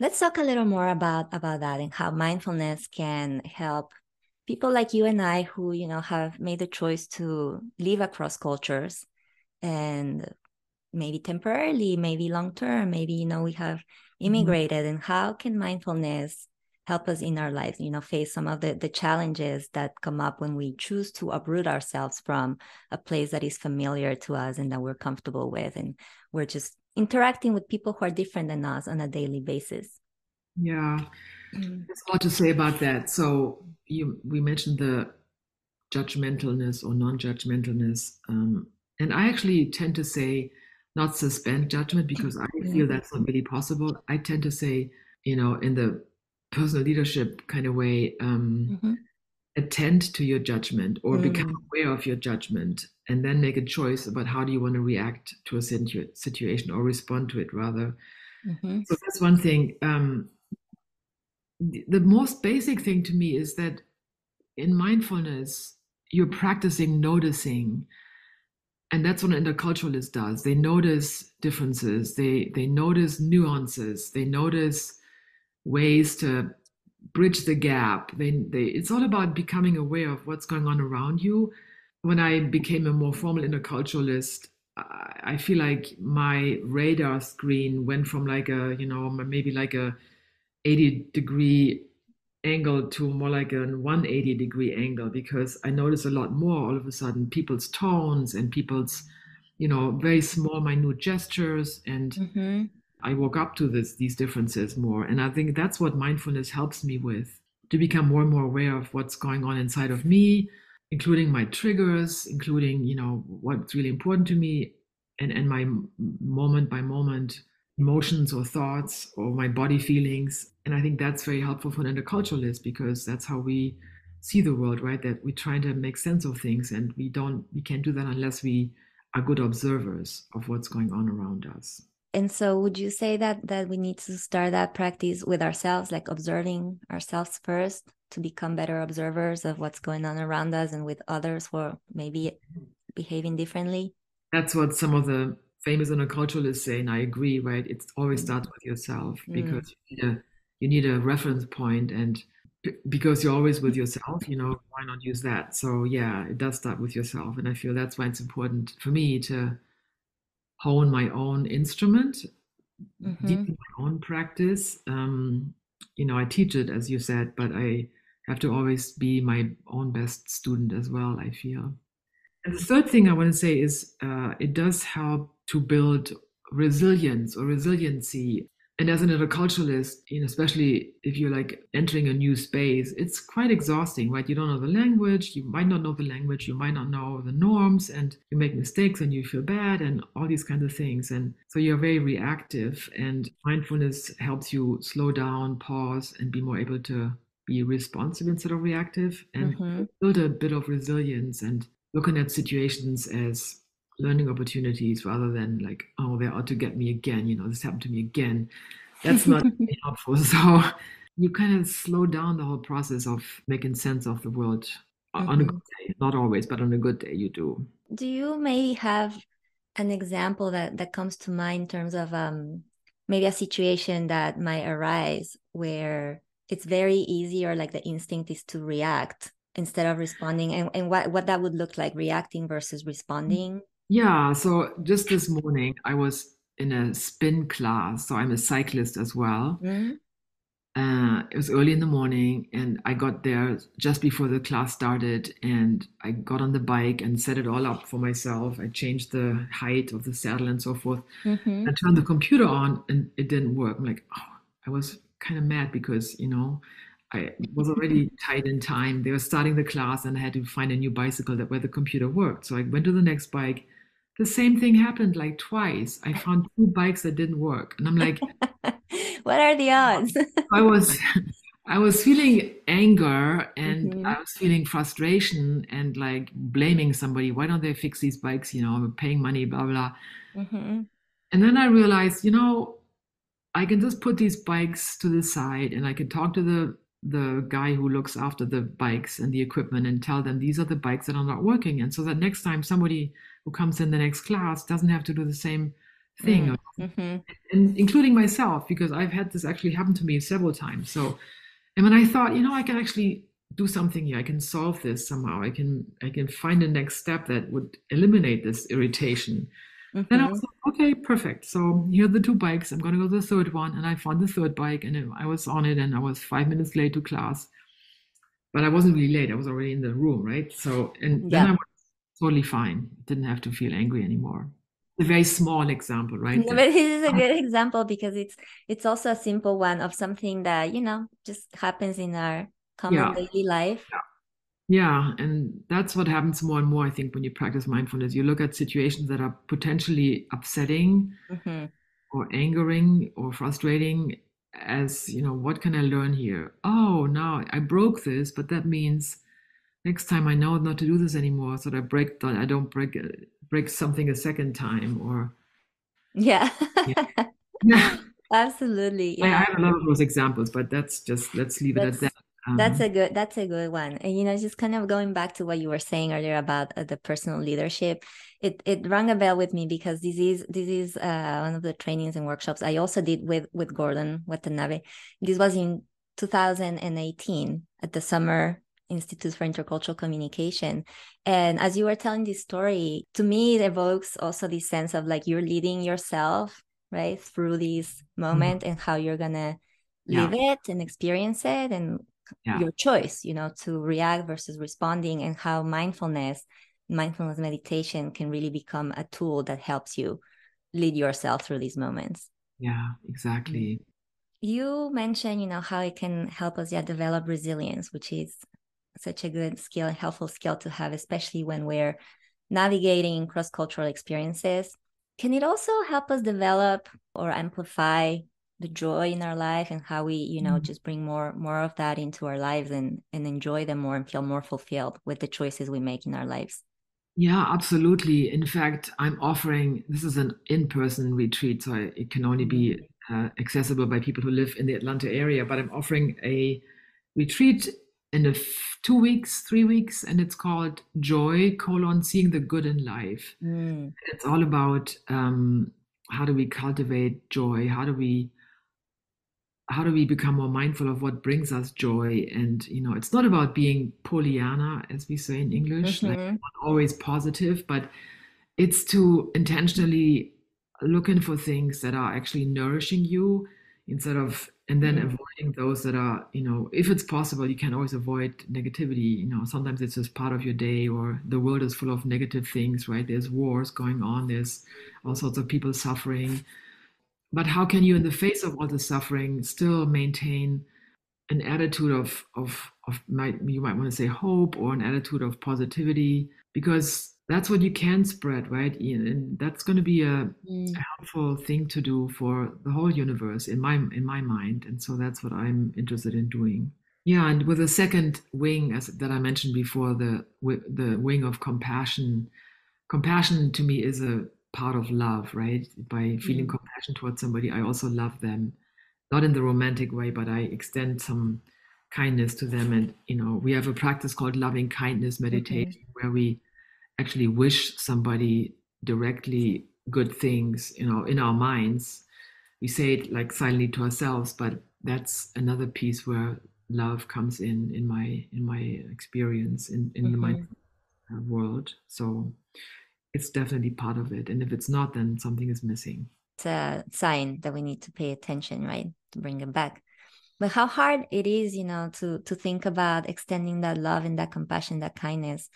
[0.00, 3.90] Let's talk a little more about about that and how mindfulness can help
[4.46, 8.36] people like you and i who you know have made the choice to live across
[8.36, 9.06] cultures
[9.62, 10.28] and
[10.92, 13.82] maybe temporarily, maybe long term, maybe you know we have
[14.20, 16.48] immigrated, and how can mindfulness
[16.86, 17.80] help us in our lives?
[17.80, 21.30] You know, face some of the the challenges that come up when we choose to
[21.30, 22.58] uproot ourselves from
[22.90, 25.94] a place that is familiar to us and that we're comfortable with, and
[26.32, 29.98] we're just interacting with people who are different than us on a daily basis.
[30.60, 30.98] Yeah,
[31.52, 33.08] there's a lot to say about that.
[33.08, 35.10] So you we mentioned the
[35.92, 38.66] judgmentalness or non-judgmentalness, um,
[39.00, 40.50] and I actually tend to say
[40.94, 44.02] not suspend judgment because I feel that's not really possible.
[44.08, 44.90] I tend to say,
[45.24, 46.04] you know, in the
[46.50, 48.96] personal leadership kind of way, um, Mhm.
[49.56, 51.66] attend to your judgment or become Mm.
[51.66, 54.80] aware of your judgment and then make a choice about how do you want to
[54.80, 57.96] react to a situ- situation or respond to it rather
[58.44, 58.84] Mhm.
[58.86, 60.30] so that's one thing um,
[61.60, 63.82] the, the most basic thing to me is that
[64.56, 65.76] in mindfulness
[66.12, 67.86] you're practicing noticing
[68.92, 74.98] and that's what an interculturalist does they notice differences they they notice nuances they notice
[75.64, 76.50] ways to
[77.12, 78.16] bridge the gap.
[78.16, 81.52] They, they, it's all about becoming aware of what's going on around you.
[82.02, 88.26] When I became a more formal interculturalist, I feel like my radar screen went from
[88.26, 89.94] like a, you know, maybe like a
[90.64, 91.82] 80 degree
[92.44, 96.76] angle to more like a 180 degree angle because I notice a lot more all
[96.76, 99.04] of a sudden people's tones and people's,
[99.58, 101.80] you know, very small, minute gestures.
[101.86, 102.64] And mm-hmm.
[103.02, 105.04] I woke up to this, these differences more.
[105.04, 107.38] And I think that's what mindfulness helps me with
[107.70, 110.50] to become more and more aware of what's going on inside of me,
[110.90, 114.72] including my triggers, including, you know, what's really important to me
[115.20, 115.66] and, and my
[116.20, 117.40] moment by moment
[117.78, 120.52] emotions or thoughts or my body feelings.
[120.64, 123.76] And I think that's very helpful for an interculturalist because that's how we
[124.20, 125.02] see the world, right?
[125.02, 128.06] That we're trying to make sense of things and we don't we can't do that
[128.06, 128.70] unless we
[129.14, 131.82] are good observers of what's going on around us.
[132.14, 135.90] And so would you say that that we need to start that practice with ourselves,
[135.90, 140.84] like observing ourselves first to become better observers of what's going on around us and
[140.84, 142.64] with others who are maybe mm-hmm.
[142.94, 143.94] behaving differently?
[144.30, 147.66] That's what some of the famous interculturalists say, and I agree, right?
[147.66, 148.26] It always mm.
[148.26, 149.34] starts with yourself mm.
[149.34, 150.22] because you need, a,
[150.60, 152.22] you need a reference point and
[152.88, 155.56] because you're always with yourself, you know, why not use that?
[155.56, 157.38] So yeah, it does start with yourself.
[157.38, 159.56] And I feel that's why it's important for me to
[160.56, 162.18] hone my own instrument,
[163.02, 163.26] mm-hmm.
[163.26, 164.78] deepen my own practice.
[164.86, 165.54] Um,
[165.96, 167.88] you know, I teach it as you said, but I
[168.28, 171.74] have to always be my own best student as well, I feel.
[172.44, 176.12] And the third thing I want to say is uh, it does help to build
[176.50, 178.48] resilience or resiliency.
[178.78, 183.20] And as an interculturalist, you know, especially if you're like entering a new space, it's
[183.20, 184.28] quite exhausting, right?
[184.28, 187.20] You don't know the language, you might not know the language, you might not know
[187.20, 190.74] the norms, and you make mistakes and you feel bad and all these kinds of
[190.74, 191.10] things.
[191.12, 196.58] And so you're very reactive, and mindfulness helps you slow down, pause, and be more
[196.58, 197.12] able to
[197.46, 199.84] be responsive instead of reactive and mm-hmm.
[200.00, 203.60] build a bit of resilience and looking at situations as
[203.98, 207.26] learning opportunities rather than like, oh, they're to get me again.
[207.28, 208.48] You know, this happened to me again.
[209.02, 209.44] That's not
[209.84, 210.16] helpful.
[210.16, 210.62] So
[211.16, 214.64] you kind of slow down the whole process of making sense of the world
[215.14, 215.28] mm-hmm.
[215.28, 215.86] on a good mm-hmm.
[215.88, 215.94] day.
[216.00, 217.66] Not always, but on a good day, you do.
[217.94, 219.18] Do you maybe have
[219.76, 222.62] an example that that comes to mind in terms of um
[223.08, 228.44] maybe a situation that might arise where it's very easy or like the instinct is
[228.44, 232.86] to react instead of responding and, and what, what that would look like reacting versus
[232.86, 233.62] responding
[233.92, 238.96] yeah, so just this morning I was in a spin class, so I'm a cyclist
[238.96, 239.60] as well.
[239.62, 239.92] Mm-hmm.
[240.74, 244.72] Uh, it was early in the morning, and I got there just before the class
[244.72, 245.34] started.
[245.42, 248.58] And I got on the bike and set it all up for myself.
[248.58, 251.02] I changed the height of the saddle and so forth.
[251.24, 251.68] Mm-hmm.
[251.68, 253.76] I turned the computer on, and it didn't work.
[253.78, 254.36] I'm like, oh,
[254.66, 256.62] I was kind of mad because you know
[257.12, 259.02] I was already tight in time.
[259.02, 261.60] They were starting the class, and I had to find a new bicycle that where
[261.60, 262.46] the computer worked.
[262.46, 263.66] So I went to the next bike
[264.18, 265.98] the same thing happened like twice.
[266.04, 267.74] I found two bikes that didn't work.
[267.78, 268.20] And I'm like,
[269.22, 270.16] what are the odds?
[270.52, 270.98] I was
[271.66, 274.06] I was feeling anger and mm-hmm.
[274.06, 277.32] I was feeling frustration and like blaming somebody.
[277.32, 278.52] Why don't they fix these bikes?
[278.52, 279.92] You know, I'm paying money, blah blah.
[280.36, 280.82] Mm-hmm.
[281.32, 282.76] And then I realized, you know,
[283.54, 286.76] I can just put these bikes to the side and I can talk to the
[287.02, 290.64] the guy who looks after the bikes and the equipment and tell them these are
[290.64, 291.80] the bikes that are not working.
[291.80, 293.12] And so that next time somebody
[293.44, 295.74] who comes in the next class doesn't have to do the same
[296.20, 297.16] thing, mm-hmm.
[297.52, 300.90] and including myself, because I've had this actually happen to me several times.
[300.90, 301.18] So,
[301.76, 304.80] and when I thought, you know, I can actually do something here, I can solve
[304.82, 305.42] this somehow.
[305.42, 309.48] I can I can find a next step that would eliminate this irritation.
[309.94, 310.06] Mm-hmm.
[310.08, 311.44] Then I was like, okay, perfect.
[311.44, 312.72] So here are the two bikes.
[312.72, 313.76] I'm going to go to the third one.
[313.76, 316.48] And I found the third bike and I was on it and I was five
[316.48, 317.46] minutes late to class.
[318.52, 319.30] But I wasn't really late.
[319.30, 320.52] I was already in the room, right?
[320.52, 321.38] So, and yeah.
[321.38, 321.58] then I was
[322.20, 322.88] totally fine.
[323.06, 324.50] Didn't have to feel angry anymore.
[325.00, 326.36] A very small example, right?
[326.38, 328.36] Yeah, but this is a good example because it's
[328.68, 332.46] it's also a simple one of something that you know just happens in our
[332.76, 333.14] common yeah.
[333.14, 333.86] daily life.
[333.90, 334.00] Yeah.
[334.72, 338.14] Yeah, and that's what happens more and more, I think, when you practice mindfulness.
[338.14, 341.66] You look at situations that are potentially upsetting mm-hmm.
[342.10, 344.16] or angering or frustrating
[344.58, 346.54] as, you know, what can I learn here?
[346.64, 349.18] Oh, now I broke this, but that means
[349.84, 352.70] next time I know not to do this anymore, so that I break I don't
[352.70, 352.96] break
[353.50, 355.34] break something a second time or
[356.14, 356.48] yeah.
[357.62, 357.98] yeah.
[358.32, 359.18] Absolutely.
[359.18, 359.26] Yeah.
[359.26, 362.02] I, I, have a lot of those examples, but that's just let's leave it that's,
[362.02, 362.21] at that.
[362.46, 365.12] Um, that's a good that's a good one and you know just kind of going
[365.12, 368.04] back to what you were saying earlier about uh, the personal leadership
[368.40, 371.62] it it rang a bell with me because this is this is uh, one of
[371.62, 374.80] the trainings and workshops i also did with with gordon watanabe
[375.20, 375.82] this was in
[376.16, 380.84] 2018 at the summer institute for intercultural communication
[381.24, 385.06] and as you were telling this story to me it evokes also this sense of
[385.06, 388.70] like you're leading yourself right through this moment mm-hmm.
[388.70, 389.56] and how you're gonna
[390.08, 390.52] live yeah.
[390.52, 392.00] it and experience it and
[392.44, 392.58] yeah.
[392.58, 396.44] your choice you know to react versus responding and how mindfulness
[396.88, 400.20] mindfulness meditation can really become a tool that helps you
[400.74, 402.28] lead yourself through these moments.
[402.58, 403.80] Yeah exactly.
[403.80, 403.84] Mm-hmm.
[404.44, 408.36] You mentioned you know how it can help us yeah develop resilience which is
[408.98, 411.96] such a good skill and helpful skill to have especially when we're
[412.50, 414.76] navigating cross-cultural experiences.
[415.18, 418.18] Can it also help us develop or amplify
[418.62, 420.62] the joy in our life and how we you know mm.
[420.62, 424.08] just bring more more of that into our lives and and enjoy them more and
[424.10, 426.62] feel more fulfilled with the choices we make in our lives
[427.16, 432.44] yeah absolutely in fact i'm offering this is an in-person retreat so it can only
[432.44, 432.78] be
[433.10, 433.26] mm-hmm.
[433.26, 436.60] uh, accessible by people who live in the atlanta area but i'm offering a
[437.16, 437.68] retreat
[438.12, 442.64] in a f- two weeks three weeks and it's called joy colon seeing the good
[442.64, 443.92] in life mm.
[444.12, 445.70] it's all about um,
[446.10, 448.30] how do we cultivate joy how do we
[449.68, 452.26] how do we become more mindful of what brings us joy?
[452.34, 456.30] And you know it's not about being pollyanna as we say in english mm-hmm.
[456.30, 457.90] like always positive but
[458.56, 460.32] it's to intentionally
[460.82, 463.48] looking for things that are actually nourishing you
[463.88, 465.08] instead of and then mm-hmm.
[465.14, 469.18] avoiding those that are you know if it's possible you can always avoid negativity.
[469.18, 472.04] You know sometimes it's just part of your day or the world is full of
[472.04, 473.06] negative things right?
[473.06, 474.28] There's wars going on.
[474.28, 474.64] There's
[475.04, 476.44] all sorts of people suffering
[477.32, 480.64] but how can you in the face of all the suffering still maintain
[481.30, 485.22] an attitude of of of might you might want to say hope or an attitude
[485.22, 486.28] of positivity?
[486.52, 488.78] Because that's what you can spread right?
[488.78, 490.74] And that's going to be a, mm.
[490.76, 494.96] helpful thing to do for the whole universe in my in my mind and so
[494.96, 496.72] that's what i'm interested in doing.
[497.04, 501.40] Yeah and with the second wing as that i mentioned before the the wing of
[501.40, 502.28] compassion
[502.88, 505.66] compassion to me is a part of love, right?
[505.88, 506.50] By feeling mm.
[506.50, 508.52] compassion towards somebody, I also love them,
[509.10, 511.40] not in the romantic way, but I extend some
[511.90, 512.72] kindness to them.
[512.72, 515.86] And, you know, we have a practice called loving kindness meditation okay.
[515.94, 516.40] where we
[516.98, 522.04] actually wish somebody directly good things, you know, in our minds.
[522.60, 527.74] We say it like silently to ourselves, but that's another piece where love comes in
[527.74, 530.12] in my in my experience in in mm-hmm.
[530.12, 530.46] the mind
[531.28, 531.74] world.
[531.88, 532.32] So
[533.14, 534.28] it's definitely part of it.
[534.28, 536.06] And if it's not, then something is missing.
[536.36, 538.88] It's a sign that we need to pay attention, right?
[539.12, 539.82] To bring it back.
[540.40, 544.18] But how hard it is, you know, to to think about extending that love and
[544.18, 545.48] that compassion, that kindness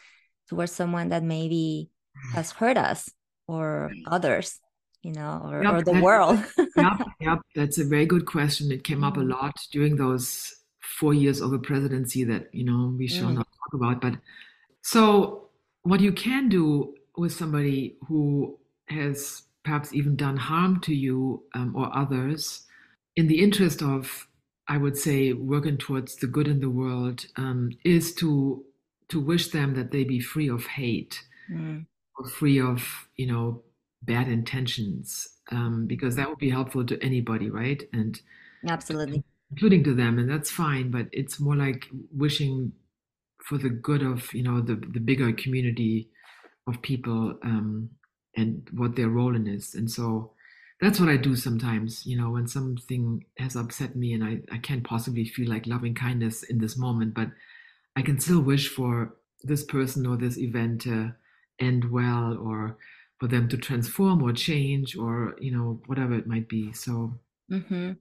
[0.48, 1.90] towards someone that maybe
[2.32, 3.10] has hurt us
[3.48, 4.60] or others,
[5.02, 6.38] you know, or, yep, or the world.
[6.76, 7.38] yep, yep.
[7.54, 8.70] That's a very good question.
[8.70, 9.30] It came up a mm.
[9.30, 13.34] lot during those four years of a presidency that, you know, we shall mm.
[13.34, 14.00] not talk about.
[14.00, 14.14] But
[14.82, 15.48] so
[15.82, 21.74] what you can do with somebody who has perhaps even done harm to you um,
[21.74, 22.62] or others,
[23.16, 24.28] in the interest of,
[24.68, 28.64] I would say, working towards the good in the world, um, is to
[29.08, 31.86] to wish them that they be free of hate mm.
[32.18, 33.62] or free of you know
[34.02, 37.82] bad intentions, um, because that would be helpful to anybody, right?
[37.92, 38.20] And
[38.68, 40.90] absolutely, including to them, and that's fine.
[40.90, 42.72] But it's more like wishing
[43.44, 46.10] for the good of you know the the bigger community
[46.66, 47.90] of people um,
[48.36, 49.74] and what their role in is.
[49.74, 50.32] And so
[50.80, 54.58] that's what I do sometimes, you know, when something has upset me and I, I
[54.58, 57.30] can't possibly feel like loving kindness in this moment, but
[57.96, 61.14] I can still wish for this person or this event to
[61.58, 62.76] end well or
[63.18, 66.72] for them to transform or change or, you know, whatever it might be.
[66.72, 67.18] So,
[67.50, 67.92] mm-hmm.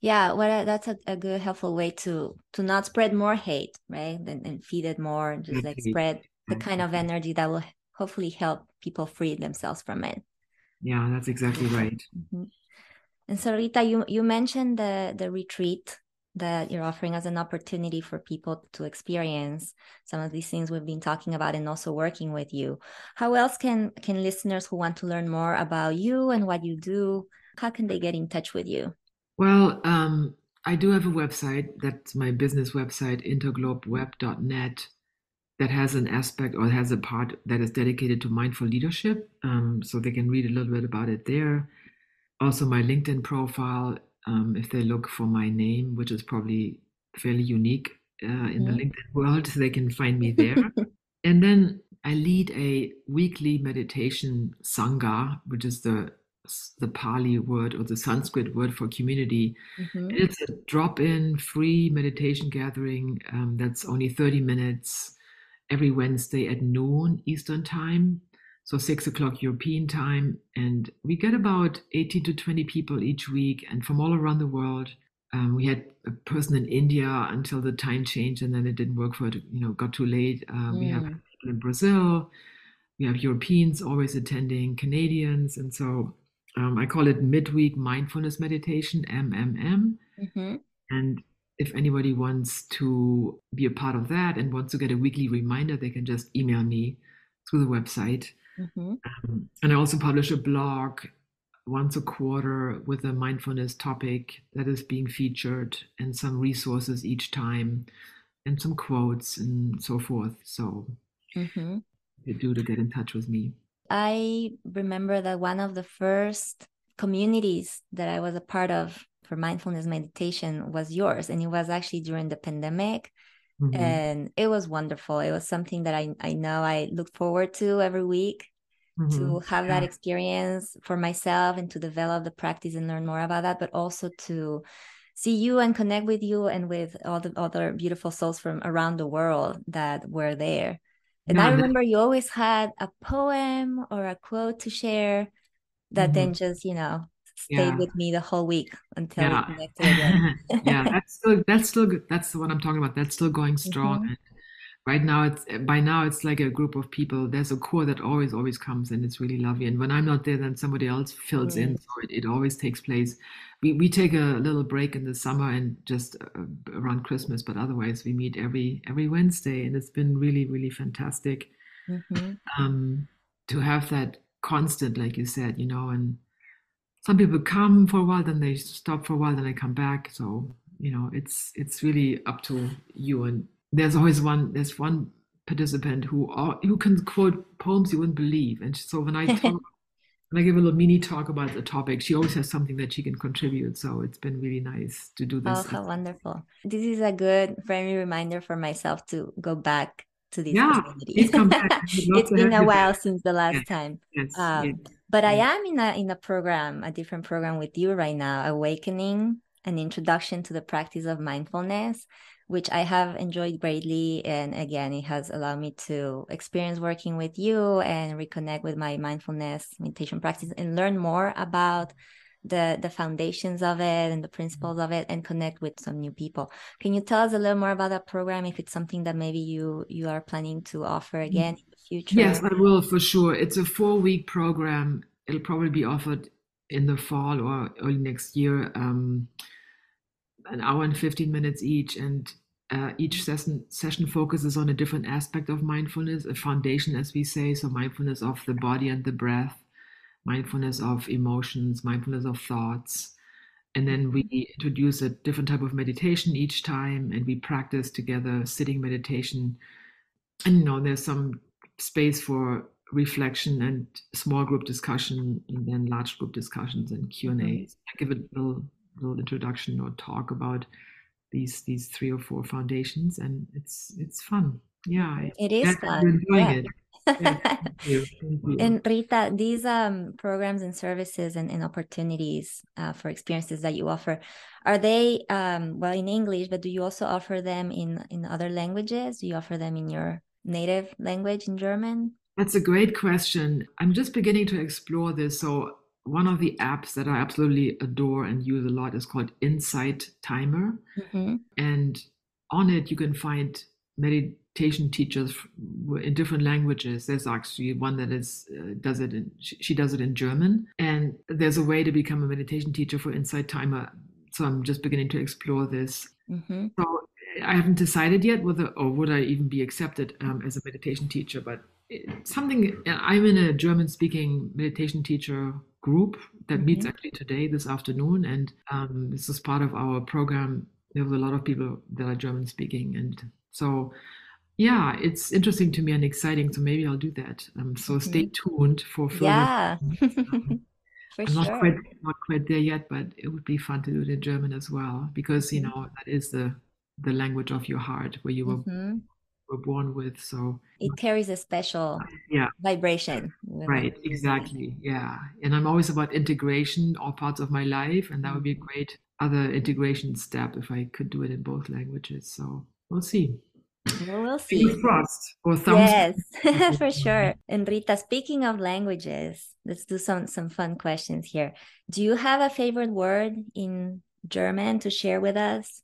[0.00, 4.18] yeah, well, that's a, a, good, helpful way to to not spread more hate, right?
[4.18, 8.30] And, and feed it more, just like spread the kind of energy that will hopefully
[8.30, 10.22] help people free themselves from it.
[10.82, 12.02] Yeah, that's exactly right.
[12.16, 12.44] Mm-hmm.
[13.28, 15.98] And so, Rita, you you mentioned the the retreat
[16.36, 19.72] that you're offering as an opportunity for people to experience
[20.04, 22.78] some of these things we've been talking about and also working with you.
[23.14, 26.76] How else can can listeners who want to learn more about you and what you
[26.76, 28.94] do, how can they get in touch with you?
[29.38, 31.68] Well, um, I do have a website.
[31.80, 34.86] That's my business website, interglobeweb.net
[35.58, 39.30] that has an aspect or has a part that is dedicated to mindful leadership.
[39.42, 41.68] Um, so they can read a little bit about it there.
[42.40, 46.80] Also, my LinkedIn profile, um, if they look for my name, which is probably
[47.16, 47.90] fairly unique,
[48.22, 49.46] uh, in the LinkedIn world.
[49.46, 50.56] They can find me there.
[51.24, 56.12] and then I lead a weekly meditation sangha, which is the
[56.78, 59.56] the Pali word or the Sanskrit word for community.
[59.80, 60.10] Mm-hmm.
[60.10, 65.16] It's a drop-in free meditation gathering um, that's only 30 minutes
[65.74, 68.20] every Wednesday at noon Eastern time,
[68.62, 73.66] so six o'clock European time, and we get about 18 to 20 people each week,
[73.70, 74.90] and from all around the world.
[75.32, 78.94] Um, we had a person in India until the time changed, and then it didn't
[78.94, 79.34] work for it.
[79.52, 80.44] You know, got too late.
[80.48, 80.72] Uh.
[80.74, 81.20] We have mm.
[81.28, 82.30] people in Brazil.
[83.00, 86.14] We have Europeans always attending, Canadians, and so
[86.56, 89.96] um, I call it midweek mindfulness meditation, MMM.
[90.22, 90.54] Mm-hmm.
[90.90, 91.22] And
[91.58, 95.28] if anybody wants to be a part of that and wants to get a weekly
[95.28, 96.96] reminder, they can just email me
[97.48, 98.30] through the website.
[98.58, 98.94] Mm-hmm.
[99.04, 101.00] Um, and I also publish a blog
[101.66, 107.30] once a quarter with a mindfulness topic that is being featured and some resources each
[107.30, 107.86] time
[108.44, 110.34] and some quotes and so forth.
[110.44, 110.86] So
[111.34, 111.78] mm-hmm.
[112.24, 113.52] you do to get in touch with me.
[113.88, 119.36] I remember that one of the first communities that I was a part of for
[119.36, 121.30] mindfulness meditation was yours.
[121.30, 123.10] And it was actually during the pandemic.
[123.60, 123.80] Mm-hmm.
[123.80, 125.20] And it was wonderful.
[125.20, 128.48] It was something that I, I know I look forward to every week
[128.98, 129.16] mm-hmm.
[129.16, 133.42] to have that experience for myself and to develop the practice and learn more about
[133.42, 134.62] that, but also to
[135.14, 138.96] see you and connect with you and with all the other beautiful souls from around
[138.96, 140.80] the world that were there.
[141.26, 145.28] And I remember you always had a poem or a quote to share
[145.92, 146.12] that mm-hmm.
[146.12, 147.04] then just, you know,
[147.34, 147.76] stayed yeah.
[147.76, 149.46] with me the whole week until yeah.
[149.48, 150.38] we connected again.
[150.64, 152.02] yeah, that's still that's still good.
[152.08, 152.94] That's what I'm talking about.
[152.96, 154.04] That's still going strong.
[154.04, 154.12] Mm-hmm.
[154.86, 157.28] right now it's by now it's like a group of people.
[157.28, 159.66] There's a core that always always comes and it's really lovely.
[159.66, 161.72] And when I'm not there, then somebody else fills mm-hmm.
[161.72, 161.78] in.
[161.78, 163.16] So it, it always takes place
[163.64, 166.42] we, we take a little break in the summer and just uh,
[166.74, 171.48] around Christmas, but otherwise we meet every every Wednesday, and it's been really really fantastic
[171.88, 172.32] mm-hmm.
[172.58, 173.08] um,
[173.48, 175.88] to have that constant, like you said, you know.
[175.88, 176.18] And
[177.04, 179.74] some people come for a while, then they stop for a while, then they come
[179.74, 180.10] back.
[180.12, 183.24] So you know, it's it's really up to you.
[183.24, 185.10] And there's always one there's one
[185.46, 189.60] participant who are, who can quote poems you wouldn't believe, and so when I talk
[190.30, 192.92] when I give a little mini talk about the topic, she always has something that
[192.92, 193.76] she can contribute.
[193.76, 195.58] So it's been really nice to do this.
[195.58, 196.42] Oh, how wonderful.
[196.64, 201.28] This is a good friendly reminder for myself to go back to this yeah, community.
[201.28, 201.82] Come back.
[201.92, 203.00] it's been a while back.
[203.00, 204.00] since the last yes, time.
[204.12, 204.76] Yes, um, yes,
[205.08, 208.46] but I am in a in a program, a different program with you right now,
[208.46, 212.06] Awakening, an introduction to the practice of mindfulness
[212.46, 214.24] which I have enjoyed greatly.
[214.24, 218.96] And again, it has allowed me to experience working with you and reconnect with my
[218.96, 221.92] mindfulness meditation practice and learn more about
[222.46, 226.10] the the foundations of it and the principles of it and connect with some new
[226.10, 229.16] people can you tell us a little more about that program if it's something that
[229.16, 231.26] maybe you you are planning to offer mm.
[231.26, 231.56] again
[231.88, 232.16] future.
[232.16, 233.34] Yes i will for sure.
[233.34, 235.04] It's a four week program.
[235.26, 236.28] It'll probably be offered
[236.70, 239.28] in the fall or early next year um,
[240.46, 242.32] an hour and 15 minutes each and
[242.70, 247.22] uh, each session session focuses on a different aspect of mindfulness a foundation as we
[247.22, 249.64] say so mindfulness of the body and the breath
[250.24, 253.10] mindfulness of emotions mindfulness of thoughts.
[253.76, 258.46] And then we introduce a different type of meditation each time and we practice together
[258.46, 259.56] sitting meditation.
[260.46, 261.40] And you know there's some
[261.78, 267.40] space for reflection and small group discussion and then large group discussions and q and
[267.40, 267.64] a mm-hmm.
[267.88, 268.62] i give a little
[268.96, 270.64] little introduction or talk about
[271.32, 276.50] these these three or four foundations and it's it's fun yeah it is fun yeah.
[276.52, 276.66] It.
[277.06, 283.90] and Rita, these um, programs and services and, and opportunities uh, for experiences that you
[283.90, 284.20] offer,
[284.64, 286.48] are they um, well in English?
[286.48, 289.18] But do you also offer them in in other languages?
[289.18, 292.12] Do you offer them in your native language in German?
[292.36, 293.66] That's a great question.
[293.78, 295.40] I'm just beginning to explore this.
[295.40, 299.30] So one of the apps that I absolutely adore and use a lot is called
[299.40, 300.78] Insight Timer.
[300.98, 301.36] Mm-hmm.
[301.56, 302.02] And
[302.50, 303.62] on it, you can find
[303.96, 305.34] meditation teachers
[306.02, 307.06] in different languages.
[307.06, 311.14] There's actually one that is uh, does it in she does it in German, and
[311.28, 313.90] there's a way to become a meditation teacher for Insight Timer.
[314.32, 316.08] So I'm just beginning to explore this.
[316.30, 316.66] Mm-hmm.
[316.78, 317.08] So
[317.42, 321.08] I haven't decided yet whether or would I even be accepted um, as a meditation
[321.08, 321.60] teacher, but
[322.24, 326.16] something I'm in a German speaking meditation teacher group
[326.48, 326.64] that mm-hmm.
[326.64, 328.24] meets actually today, this afternoon.
[328.24, 330.66] And um, this is part of our program.
[330.94, 332.94] There's a lot of people that are German speaking.
[332.96, 333.92] And so,
[334.56, 336.52] yeah, it's interesting to me and exciting.
[336.52, 337.48] So maybe I'll do that.
[337.58, 338.10] Um, so mm-hmm.
[338.10, 339.24] stay tuned for further.
[339.24, 339.76] Yeah.
[341.14, 341.44] For I'm sure.
[341.44, 344.20] not quite not quite there yet, but it would be fun to do it in
[344.20, 345.70] German as well because you mm-hmm.
[345.70, 346.56] know that is the
[346.98, 349.02] the language of your heart, where you were, Mhm.
[349.48, 350.18] were born with.
[350.18, 353.32] So It carries a special yeah, vibration.
[353.46, 354.10] right, you're using it.
[354.10, 355.18] exactly, yeah.
[355.42, 358.66] And I'm always about integration, all parts of my life, and that would be a
[358.68, 362.32] great other integration step if I could do it in both languages.
[362.32, 363.36] So we'll see.
[364.08, 364.80] Well, we'll see.
[364.80, 365.78] crossed or thumbs.
[366.42, 367.34] Yes, for sure.
[367.48, 371.52] And Rita, speaking of languages, let's do some some fun questions here.
[371.90, 375.83] Do you have a favorite word in German to share with us?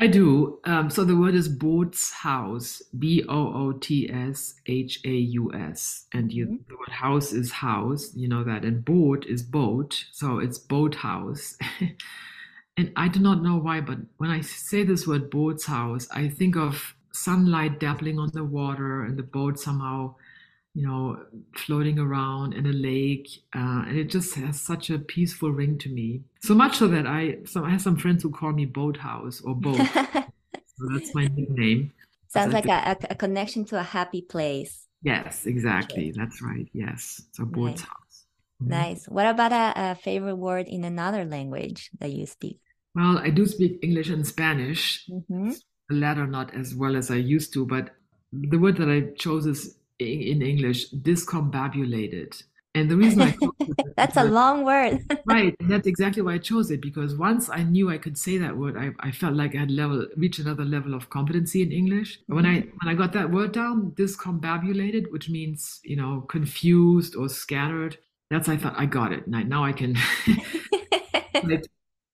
[0.00, 0.60] I do.
[0.64, 6.06] Um, so the word is Bootshaus, B O O T S H A U S,
[6.12, 6.66] and you, Mhm.
[6.68, 8.14] the word house is house.
[8.14, 11.56] You know that, and boat is boat, so it's boathouse.
[12.76, 16.28] and I do not know why, but when I say this word boat's Bootshaus, I
[16.28, 20.14] think of sunlight dappling on the water and the boat somehow,
[20.74, 21.18] you know,
[21.56, 25.88] floating around in a lake, uh, and it just has such a peaceful ring to
[25.88, 26.22] me.
[26.40, 29.54] So much so that I, so I have some friends who call me Boathouse or
[29.54, 29.80] Boat.
[30.78, 31.92] So that's my nickname.
[32.28, 34.86] Sounds like a, a, connection to a happy place.
[35.02, 36.12] Yes, exactly.
[36.14, 36.68] That's right.
[36.72, 37.22] Yes.
[37.32, 37.52] So Nice.
[37.52, 38.26] Boat's house.
[38.62, 38.68] Mhm.
[38.68, 39.04] Nice.
[39.06, 42.60] What about a, a favorite word in another language that you speak?
[42.94, 45.58] Well, I do speak English and Spanish, Mhm.
[45.88, 47.94] the latter not as well as I used to, but
[48.32, 52.42] the word that I chose is in, in English, discombobulated.
[52.74, 55.00] And the reason I chose it is That's a long word.
[55.26, 58.38] right, and that's exactly why I chose it because once I knew I could say
[58.38, 61.72] that word, I, I felt like I had level reached another level of competency in
[61.72, 62.20] English.
[62.26, 62.76] When I mm-hmm.
[62.80, 67.98] when I got that word down, discombobulated, which means you know confused or scattered,
[68.30, 69.26] that's I thought I got it.
[69.26, 69.96] Now, now I can.
[71.44, 71.64] like,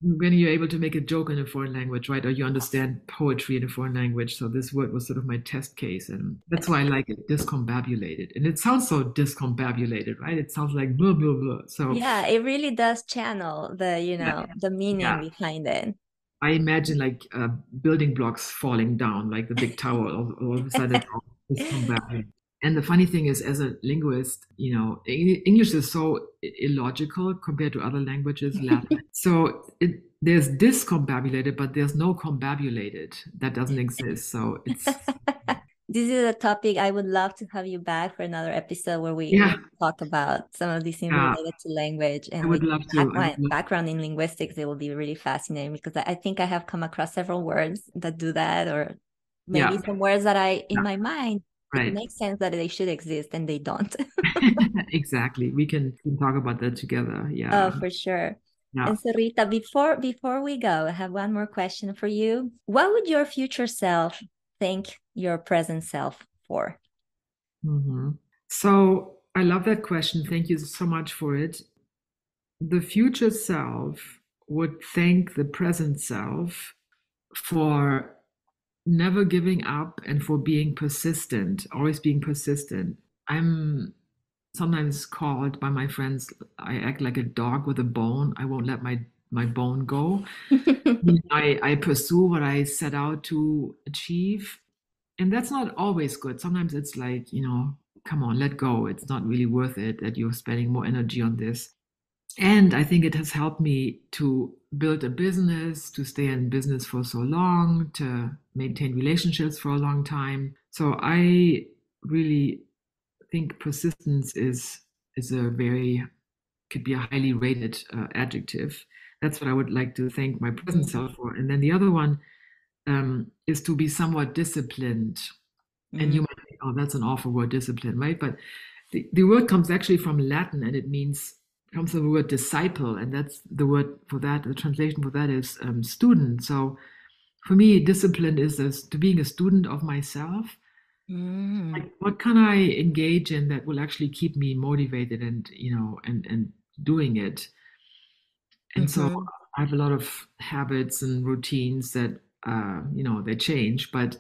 [0.05, 3.07] when you're able to make a joke in a foreign language, right, or you understand
[3.07, 6.39] poetry in a foreign language, so this word was sort of my test case, and
[6.49, 8.33] that's why I like it, discombobulated.
[8.37, 10.37] And it sounds so discombobulated, right?
[10.37, 11.59] It sounds like blah blah blah.
[11.67, 15.21] So yeah, it really does channel the, you know, the meaning Yeah.
[15.21, 15.95] behind it.
[16.43, 17.49] I imagine like uh,
[17.81, 20.09] building blocks falling down, like the big tower.
[20.11, 22.29] All, all of a sudden, it's all discombobulated.
[22.65, 26.05] And the funny thing is, as a linguist, you know, English is so
[26.43, 29.03] illogical compared to other languages, Latin.
[29.13, 29.91] so it,
[30.23, 33.15] there's discombobulated, but there's no combobulated.
[33.39, 34.31] That doesn't exist.
[34.31, 34.85] So it's
[35.87, 39.15] This is a topic I would love to have you back for another episode where
[39.15, 39.57] we Yeah.
[39.79, 41.35] talk about some of these things Yeah.
[41.37, 42.97] related to language and I would love to.
[42.97, 44.57] back- I my love- background in linguistics.
[44.57, 48.17] It will be really fascinating because I think I have come across several words that
[48.17, 48.97] do that, or
[49.47, 49.81] maybe Yeah.
[49.85, 51.43] some words that I, in my mind,
[51.75, 51.95] it Right.
[51.95, 53.95] makes sense that they should exist and they don't.
[54.93, 55.51] exactly.
[55.53, 57.31] We can, we can talk about that together.
[57.33, 57.69] Yeah.
[57.69, 58.37] Oh, for sure.
[58.75, 58.89] Yeah.
[58.89, 62.53] And so Rita, before before we go, I have one more question for you.
[62.67, 64.21] What would your future self
[64.61, 66.79] thank your present self for?
[67.63, 68.11] hmm
[68.49, 70.25] So I love that question.
[70.25, 71.61] Thank you so much for it.
[72.61, 76.75] The future self would thank the present self
[77.35, 78.14] for
[78.87, 82.99] never giving up and for being persistent, always being persistent.
[83.29, 83.95] I'm
[84.55, 88.35] sometimes called by my friends, I act like a dog with a bone.
[88.37, 90.25] I won't let my, my bone go.
[91.31, 94.59] I, I pursue what I set out to achieve.
[95.19, 96.41] And that's not always good.
[96.41, 98.87] Sometimes it's like, you know, come on, let go.
[98.87, 101.71] It's not really worth it that you're spending more energy on this.
[102.39, 106.85] And I think it has helped me to build a business, to stay in business
[106.85, 110.55] for so long, to maintain relationships for a long time.
[110.71, 111.67] So I
[112.03, 112.61] really
[113.31, 114.81] think persistence is
[115.17, 116.05] is a very
[116.71, 118.85] could be a highly rated uh, adjective.
[119.23, 121.35] That's what I would like to thank my present self for.
[121.35, 122.19] And then the other one
[122.87, 125.21] um, is to be somewhat disciplined.
[125.93, 128.19] And you might think, oh, that's an awful word, discipline, right?
[128.19, 128.37] But
[128.91, 131.35] the, the word comes actually from Latin and it means,
[131.73, 132.97] comes from the word disciple.
[132.97, 136.43] And that's the word for that, the translation for that is um, student.
[136.43, 136.77] So
[137.45, 140.57] for me, discipline is as, to being a student of myself.
[141.11, 141.73] Mm.
[141.73, 146.01] Like, what can I engage in that will actually keep me motivated and, you know,
[146.05, 147.49] and, and doing it?
[148.77, 149.27] And so Mhm.
[149.57, 154.19] I have a lot of habits and routines that, uh, you know, they change, but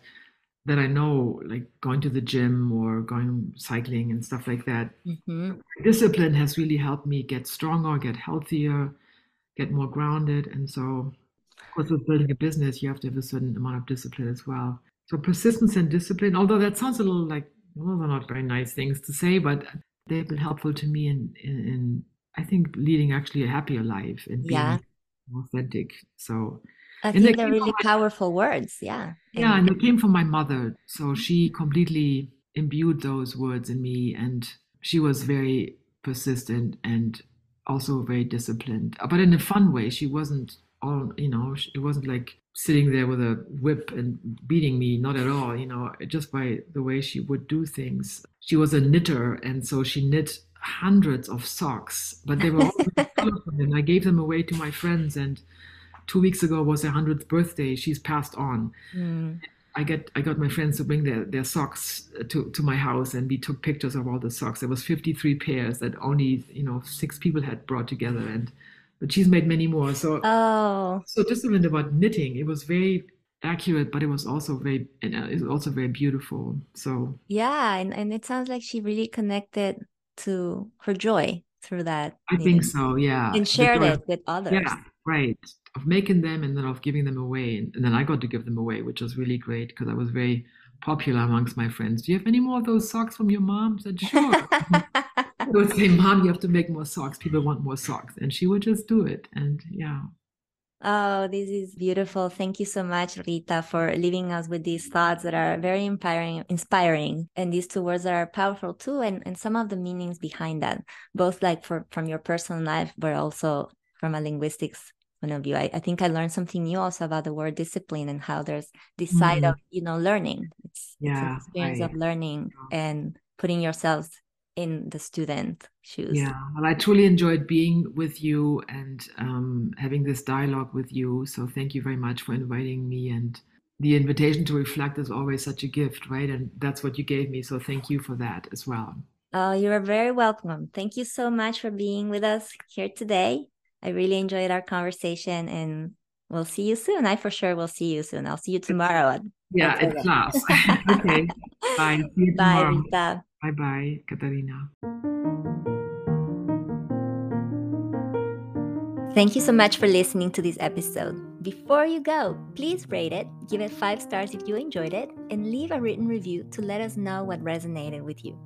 [0.66, 4.94] that I know, like going to the gym or going cycling and stuff like that.
[5.06, 5.60] Mhm.
[5.82, 8.94] Discipline has really helped me get stronger, get healthier,
[9.56, 10.46] get more grounded.
[10.46, 11.12] And so,
[11.74, 14.46] course, with building a business, you have to have a certain amount of discipline as
[14.46, 14.80] well.
[15.06, 18.72] So, persistence and discipline, although that sounds a little like, well, they're not very nice
[18.72, 19.64] things to say, but
[20.08, 22.04] they've been helpful to me in, in, in
[22.36, 24.78] I think, leading actually a happier life and being Yeah.
[25.36, 25.92] authentic.
[26.16, 26.60] So,
[27.02, 28.78] I think they're really my- powerful words.
[28.80, 29.14] Yeah.
[29.32, 30.74] yeah, And- and it came from my mother.
[30.86, 34.48] So she completely imbued those words in me, and
[34.80, 37.20] she was very persistent and
[37.66, 39.90] also very disciplined, but in a fun way.
[39.90, 44.78] She wasn't all, you know, it wasn't like sitting there with a whip and beating
[44.78, 48.24] me, not at all, you know, just by the way she would do things.
[48.40, 52.72] She was a knitter, and so she knit hundreds of socks, but they were all
[53.58, 55.16] and I gave them away to my friends.
[55.16, 55.40] And
[56.06, 57.74] two weeks ago was her hundredth birthday.
[57.74, 58.72] She's passed on.
[58.94, 59.40] Mm.
[59.76, 63.14] I get I got my friends to bring their, their socks to, to my house
[63.14, 64.60] and we took pictures of all the socks.
[64.60, 68.52] There was 53 pairs that only you know six people had brought together and
[69.04, 69.92] but she's made many more.
[69.94, 73.04] So oh, so even about knitting, it was very
[73.42, 76.58] accurate, but it was also very and uh, it was also very beautiful.
[76.72, 79.84] So yeah, and, and it sounds like she really connected
[80.24, 82.16] to her joy through that.
[82.30, 82.46] I knitting.
[82.46, 83.30] think so, yeah.
[83.34, 84.54] And shared it with others.
[84.54, 84.76] Yeah,
[85.06, 85.38] right
[85.76, 87.58] of making them and then of giving them away.
[87.58, 89.94] And, and then I got to give them away, which was really great because I
[89.94, 90.46] was very
[90.80, 92.02] popular amongst my friends.
[92.02, 93.78] Do you have any more of those socks from your mom?
[93.80, 94.00] I said,
[94.94, 95.03] sure.
[95.46, 97.18] I would say, Mom, you have to make more socks.
[97.18, 98.14] People want more socks.
[98.20, 99.28] And she would just do it.
[99.34, 100.00] And yeah.
[100.82, 102.28] Oh, this is beautiful.
[102.28, 106.44] Thank you so much, Rita, for leaving us with these thoughts that are very inspiring,
[106.50, 110.18] inspiring, and these two words that are powerful too, and, and some of the meanings
[110.18, 110.84] behind that,
[111.14, 114.92] both like for from your personal life, but also from a linguistics
[115.22, 115.56] point of view.
[115.56, 118.68] I, I think I learned something new also about the word discipline and how there's
[118.98, 119.18] this mm.
[119.18, 120.50] side of, you know, learning.
[120.64, 124.10] It's, yeah, it's an experience I, of learning and putting yourselves
[124.56, 126.16] in the student shoes.
[126.16, 131.26] Yeah, well, I truly enjoyed being with you and um, having this dialogue with you.
[131.26, 133.10] So thank you very much for inviting me.
[133.10, 133.40] And
[133.80, 136.30] the invitation to reflect is always such a gift, right?
[136.30, 137.42] And that's what you gave me.
[137.42, 138.94] So thank you for that as well.
[139.32, 140.70] Oh, you are very welcome.
[140.72, 143.46] Thank you so much for being with us here today.
[143.82, 145.92] I really enjoyed our conversation and
[146.30, 147.06] we'll see you soon.
[147.06, 148.26] I for sure will see you soon.
[148.26, 149.10] I'll see you tomorrow.
[149.10, 149.22] At,
[149.52, 150.42] yeah, at class.
[150.90, 151.28] okay.
[151.76, 152.02] Bye.
[152.36, 153.24] Bye, Rita.
[153.42, 155.70] Bye bye, Katerina.
[159.14, 161.40] Thank you so much for listening to this episode.
[161.40, 165.52] Before you go, please rate it, give it five stars if you enjoyed it, and
[165.52, 168.36] leave a written review to let us know what resonated with you.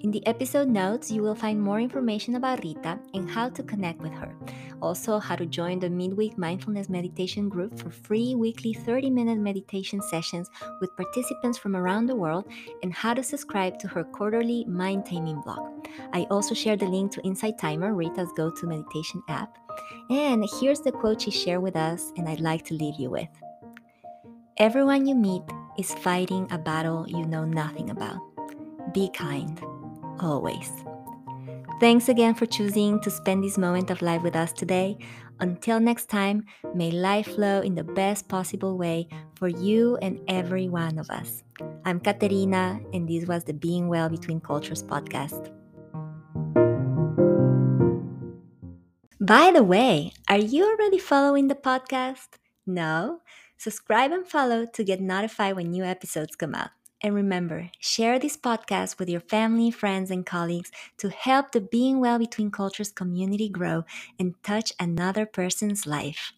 [0.00, 4.02] In the episode notes, you will find more information about Rita and how to connect
[4.02, 4.34] with her.
[4.82, 10.02] Also, how to join the midweek mindfulness meditation group for free weekly 30 minute meditation
[10.02, 10.50] sessions
[10.82, 12.44] with participants from around the world,
[12.82, 15.88] and how to subscribe to her quarterly mind taming blog.
[16.12, 19.56] I also share the link to Insight Timer, Rita's go to meditation app.
[20.12, 23.30] And here's the quote she shared with us, and I'd like to leave you with
[24.58, 25.42] Everyone you meet
[25.78, 28.20] is fighting a battle you know nothing about.
[28.92, 29.58] Be kind
[30.20, 30.70] always.
[31.80, 34.98] Thanks again for choosing to spend this moment of life with us today.
[35.40, 36.44] Until next time,
[36.74, 41.42] may life flow in the best possible way for you and every one of us.
[41.86, 45.50] I'm Katerina, and this was the Being Well Between Cultures podcast.
[49.22, 52.42] By the way, are you already following the podcast?
[52.66, 53.20] No?
[53.56, 56.70] Subscribe and follow to get notified when new episodes come out.
[57.00, 62.00] And remember, share this podcast with your family, friends, and colleagues to help the Being
[62.00, 63.84] Well Between Cultures community grow
[64.18, 66.32] and touch another person's life.